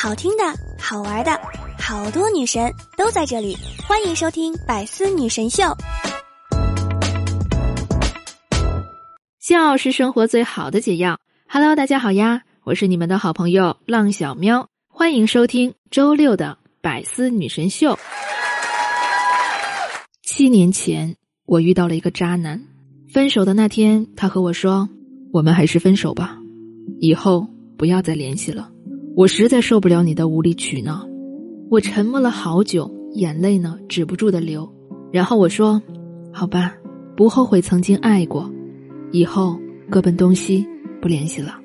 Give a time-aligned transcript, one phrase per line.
[0.00, 0.44] 好听的、
[0.78, 1.32] 好玩的，
[1.76, 5.64] 好多女神都在这里，欢迎收听《百思女神秀》。
[9.40, 11.18] 笑是生活最好的解药。
[11.48, 17.94] Hello，大家好呀，我是你们的好朋友浪小喵，欢迎收听周六的《百思女神秀》。
[20.22, 22.62] 七年前，我遇到了一个渣男，
[23.12, 24.88] 分手的那天，他和我说
[25.34, 26.38] ：“我们还是分手吧，
[27.00, 28.70] 以后不要再联系了。”
[29.18, 31.04] 我实在受不了你的无理取闹，
[31.68, 34.72] 我沉默了好久，眼泪呢止不住的流。
[35.12, 35.82] 然后我说
[36.32, 36.72] ：“好吧，
[37.16, 38.48] 不后悔曾经爱过，
[39.10, 39.58] 以后
[39.90, 40.64] 各奔东西，
[41.02, 41.58] 不联系了。”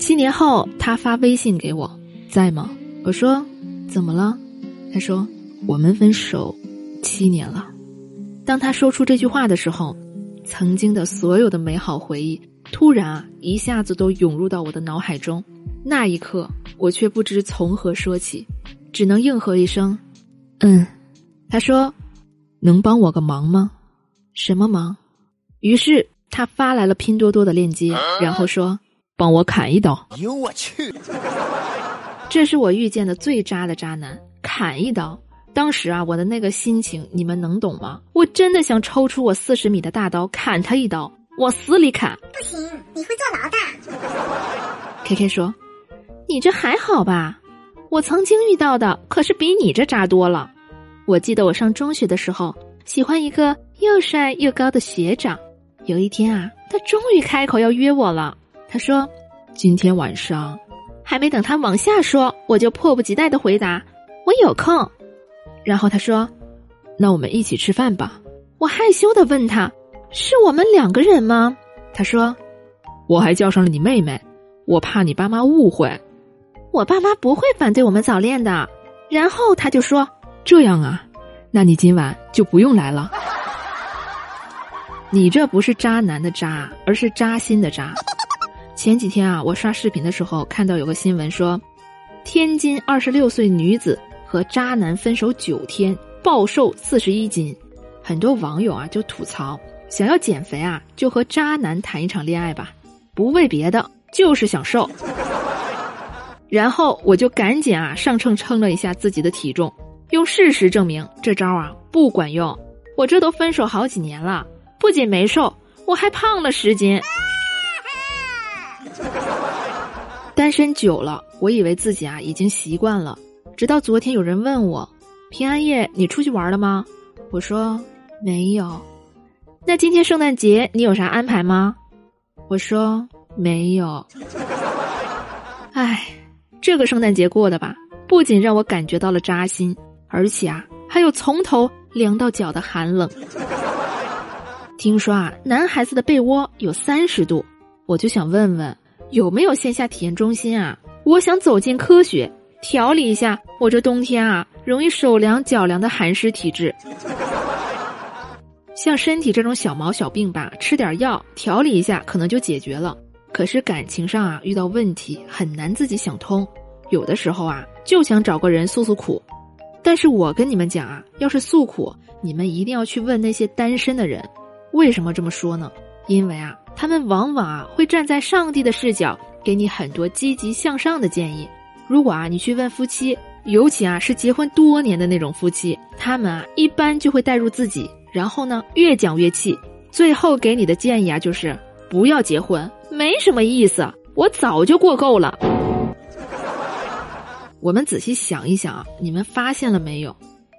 [0.00, 2.70] 七年后，他发微信给我，在吗？
[3.04, 3.44] 我说
[3.86, 4.38] ：“怎么了？”
[4.90, 5.28] 他说
[5.68, 6.56] ：“我们分手
[7.02, 7.68] 七年了。”
[8.46, 9.94] 当他说出这句话的时候，
[10.46, 12.40] 曾经的所有的美好回忆
[12.72, 15.44] 突然啊一下子都涌入到我的脑海中。
[15.88, 18.44] 那一刻，我却不知从何说起，
[18.92, 19.96] 只能应和一声
[20.58, 20.84] ：“嗯。”
[21.48, 21.94] 他说
[22.58, 23.70] ：“能帮我个忙吗？
[24.34, 24.96] 什么忙？”
[25.60, 28.80] 于是他发来了拼多多的链接，然后说
[29.16, 30.92] ：“帮我砍一刀。”哎呦我去！
[32.28, 35.16] 这是我遇见的最渣的渣男，砍一刀。
[35.54, 38.00] 当时啊，我的那个心情，你们能懂吗？
[38.12, 42.18] 我真的想抽出我四十米的大刀砍他一刀，往死里砍。
[42.32, 42.60] 不行，
[42.92, 43.56] 你会坐牢的。
[45.04, 45.54] K K 说。
[46.36, 47.40] 你这还好吧？
[47.88, 50.50] 我曾经遇到的可是比你这渣多了。
[51.06, 55.38] 我记得我上中学的时候，喜欢一个又帅又高的学长。
[55.86, 58.36] 有一天啊，他终于开口要约我了。
[58.68, 59.08] 他说
[59.56, 60.58] ：“今天晚上。”
[61.02, 63.82] 还没等他往下说，我就迫不及待的回答
[64.26, 64.90] ：“我有空。”
[65.64, 66.28] 然后他说
[67.00, 68.20] ：“那我们一起吃饭吧。”
[68.60, 69.72] 我害羞的问他
[70.12, 71.56] ：“是我们两个人吗？”
[71.96, 72.36] 他说
[73.08, 74.20] ：“我还叫上了你妹妹，
[74.66, 75.98] 我怕你爸妈误会。”
[76.76, 78.68] 我爸妈不会反对我们早恋的，
[79.08, 80.06] 然后他就说
[80.44, 81.02] ：“这样啊，
[81.50, 83.10] 那你今晚就不用来了。”
[85.08, 87.94] 你这不是渣男的渣，而是扎心的渣。
[88.74, 91.58] 前几天啊，我刷视频的时候看到有个新闻说，
[92.24, 97.56] 天津二十六岁女子和渣男分手九天，暴瘦四十一斤，
[98.02, 102.70] 很多网友啊就吐槽，想要减肥啊，就和渣男谈一场恋爱吧，
[103.14, 104.86] 不为别的，就是想瘦。
[106.48, 109.72] 然后我就赶紧啊上秤称了一下自己的体重，
[110.10, 112.56] 用事实证明这招啊不管用。
[112.96, 114.46] 我这都分手好几年了，
[114.78, 115.52] 不仅没瘦，
[115.86, 117.00] 我还胖了十斤。
[120.34, 123.18] 单身久了，我以为自己啊已经习惯了，
[123.56, 124.88] 直到昨天有人问我
[125.30, 126.84] ：“平安夜你出去玩了吗？”
[127.32, 127.78] 我说
[128.22, 128.80] ：“没有。”
[129.66, 131.74] 那今天圣诞节你有啥安排吗？
[132.48, 133.06] 我说
[133.36, 134.06] ：“没有。”
[135.74, 136.06] 唉。
[136.60, 137.74] 这个圣诞节过的吧，
[138.08, 139.76] 不仅让我感觉到了扎心，
[140.08, 143.08] 而且啊，还有从头凉到脚的寒冷。
[144.78, 147.44] 听说啊，男孩子的被窝有三十度，
[147.86, 148.76] 我就想问问，
[149.10, 150.78] 有没有线下体验中心啊？
[151.04, 152.30] 我想走进科学，
[152.60, 156.74] 调理一下我这冬天啊容易手凉脚凉的寒湿体质。
[158.76, 162.94] 像身体这种小毛小病吧，吃点药调理一下，可能就解决了。
[163.36, 166.48] 可是感情上啊，遇到问题很难自己想通，
[166.88, 169.20] 有的时候啊，就想找个人诉诉苦。
[169.82, 174.26] 但是我跟你们讲啊，要是诉苦，你们一定要去问那些单身的人。
[174.72, 175.70] 为什么这么说呢？
[176.06, 181.46] 因为啊，他们往往啊会站在上帝的视角，给你很多积极向上的建议。
[181.86, 189.54] 如果啊你去问夫妻，尤其啊是结婚多年的那种夫妻，他们啊一般就会带入自己，然后呢越讲越气，
[189.90, 191.54] 最后给你的建议啊就是
[191.90, 192.66] 不要结婚。
[192.90, 195.38] 没什么意思，我早就过够了。
[197.60, 200.14] 我们仔细想一想啊，你们发现了没有？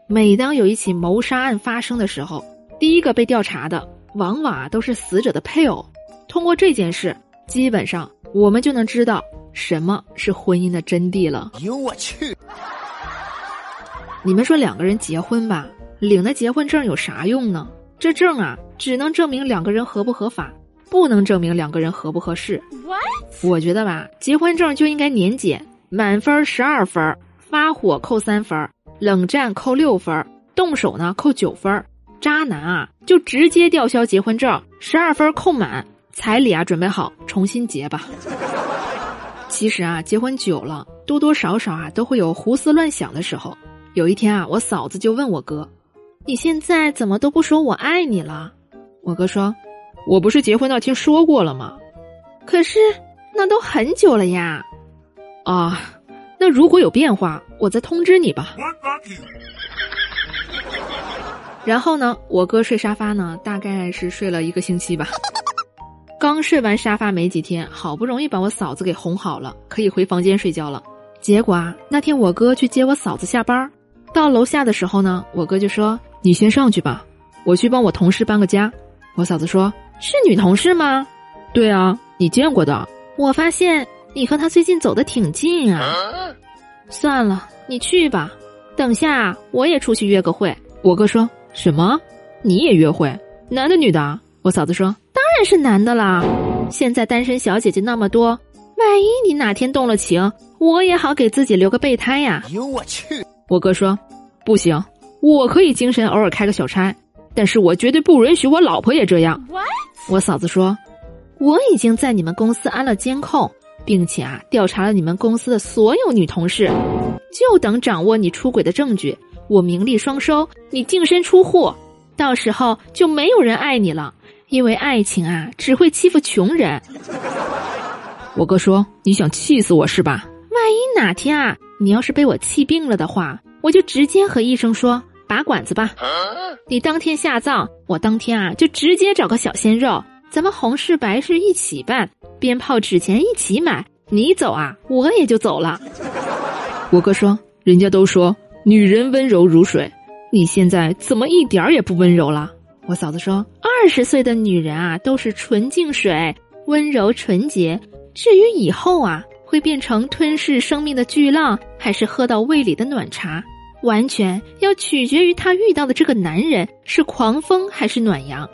[0.07, 2.43] 每当有一起谋杀案发生的时候，
[2.79, 5.85] 第一个被调查的往往啊都是死者的配偶。
[6.27, 7.15] 通过这件事，
[7.47, 9.23] 基本上我们就能知道
[9.53, 11.51] 什么是婚姻的真谛了。
[11.55, 12.35] 哎呦我去！
[14.23, 15.65] 你们说两个人结婚吧，
[15.99, 17.67] 领的结婚证有啥用呢？
[17.99, 20.53] 这证啊，只能证明两个人合不合法。
[20.89, 22.61] 不能证明两个人合不合适。
[23.43, 28.67] 我觉得吧，结婚证就应该年检，满分十二分，发火扣三分，
[28.99, 30.25] 冷战扣六分，
[30.55, 31.83] 动手呢扣九分。
[32.19, 38.07] 渣男啊，就直接吊销结婚证，十二分扣满，彩礼啊准备好，重新结吧。
[39.49, 43.55] 其实啊，结婚久了，多多少少啊都会有胡思乱想的时候。
[43.93, 45.69] 有一天啊，我嫂子就问我哥
[46.25, 48.51] ：“你现在怎么都不说我爱你了？”
[49.03, 49.55] 我哥说。
[50.07, 51.77] 我不是结婚那天说过了吗？
[52.45, 52.79] 可是
[53.35, 54.63] 那都很久了呀！
[55.43, 55.81] 啊，
[56.39, 58.55] 那如果有变化，我再通知你吧。
[61.65, 65.07] 然后呢，我哥睡沙发呢，大概是睡了一个星期吧。
[66.17, 70.81] 刚睡完沙发没几天，好不容易把我嫂子给哄好了，可以回房间睡觉了。
[71.19, 73.69] 结果啊，那天我哥去接我嫂子下班，
[74.13, 77.05] 到楼下的时候呢，我哥就说：“你先上去吧，
[77.43, 78.71] 我去帮我同事搬个家。”
[79.15, 81.05] 我嫂子说：“是女同事吗
[81.53, 85.95] ？”“对啊，你见过的。”我发现你和他最近走的挺近啊。
[86.89, 88.31] 算了，你去吧。
[88.75, 90.55] 等下我也出去约个会。
[90.81, 91.29] 我哥说。
[91.53, 91.99] 什么？
[92.43, 93.11] 你也约会？
[93.49, 94.19] 男的女的？
[94.43, 96.23] 我嫂子说：“当然是男的啦！
[96.69, 98.27] 现在单身小姐姐那么多，
[98.77, 103.25] 万一你哪天动了情，我也好给自己留个备胎呀。”哎哟我去！
[103.49, 103.97] 我哥说
[104.45, 104.79] ：“不行，
[105.19, 106.93] 我可以精神偶尔开个小差，
[107.37, 109.39] 但是我绝对不允许我老婆也这样。”
[110.09, 110.75] 我嫂子说
[111.39, 113.51] ：“我已经在你们公司安了监控，
[113.85, 116.71] 并且啊调查了你们公司的所有女同事，
[117.31, 119.15] 就等掌握你出轨的证据。”
[119.47, 121.73] 我名利双收，你净身出户，
[122.17, 124.13] 到时候就没有人爱你了，
[124.49, 126.81] 因为爱情啊只会欺负穷人。
[128.35, 130.25] 我哥说：“你想气死我是吧？
[130.51, 135.93] 万一哪天啊你要是被我气病了的话，我就直接和医生说拔管子吧。
[136.67, 142.09] 你当天下葬，我当天啊就直接找个小鲜肉，咱们红事白事一起办，
[142.39, 145.79] 鞭炮纸钱一起买，你走啊我也就走了。
[146.91, 148.35] ”我哥说：“人家都说。”
[148.65, 149.89] 女人温柔如水，
[150.29, 152.51] 你现在怎么一点儿也不温柔了？
[152.85, 156.35] 我嫂子说，二十岁的女人啊，都是纯净水，
[156.65, 157.79] 温柔纯洁。
[158.13, 163.41] 至于以后啊，会变成吞噬生命的巨浪，还是喝到胃里的暖茶，
[163.87, 168.47] 完全要取决于她遇到的这个男人是狂风还是暖阳。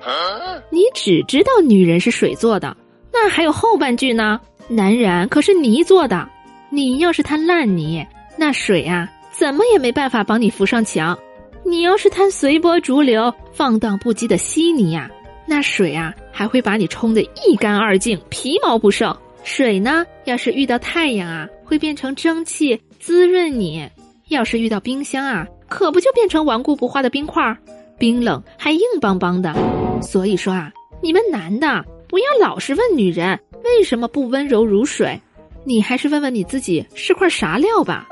[0.70, 2.78] 你只知道女人是水做的，
[3.12, 4.40] 那还有后半句呢？
[4.70, 6.30] 男人可是泥做的，
[6.70, 8.06] 你要是贪烂泥，
[8.38, 9.10] 那水啊。
[9.32, 11.18] 怎么也没办法帮你扶上墙。
[11.66, 15.10] 你要是贪随波逐流、放荡不羁的稀泥呀，
[15.48, 19.18] 那水啊还会把你冲得一干二净、皮毛不剩。
[19.44, 23.90] 水呢，要是遇到太阳啊，会变成蒸汽滋润你；
[24.30, 27.56] 要是遇到冰箱啊，可不就变成顽固不化的冰块，
[27.98, 29.54] 冰冷还硬邦邦的。
[30.02, 30.72] 所以说啊，
[31.02, 35.20] 你们男的不要老是问女人为什么不温柔如水，
[35.64, 38.08] 你还是问问你自己是块啥料吧。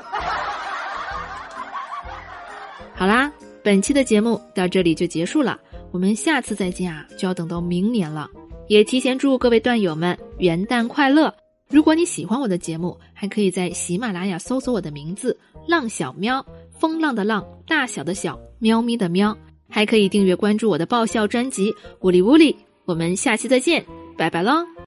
[2.93, 3.31] 好啦，
[3.63, 5.59] 本期的节目到这里就结束了，
[5.91, 8.29] 我们下次再见啊，就要等到明年了。
[8.67, 11.33] 也提前祝各位段友们元旦快乐！
[11.71, 16.45] 如果你喜欢我的节目，还可以在喜马拉雅搜索我的名字“浪小喵”，
[16.77, 19.35] 风浪的浪，大小的小，喵咪的喵，
[19.69, 22.55] 还可以订阅关注我的爆笑专辑“呜里呜里”。
[22.83, 23.85] 我们下期再见，
[24.17, 24.71] 拜拜喽！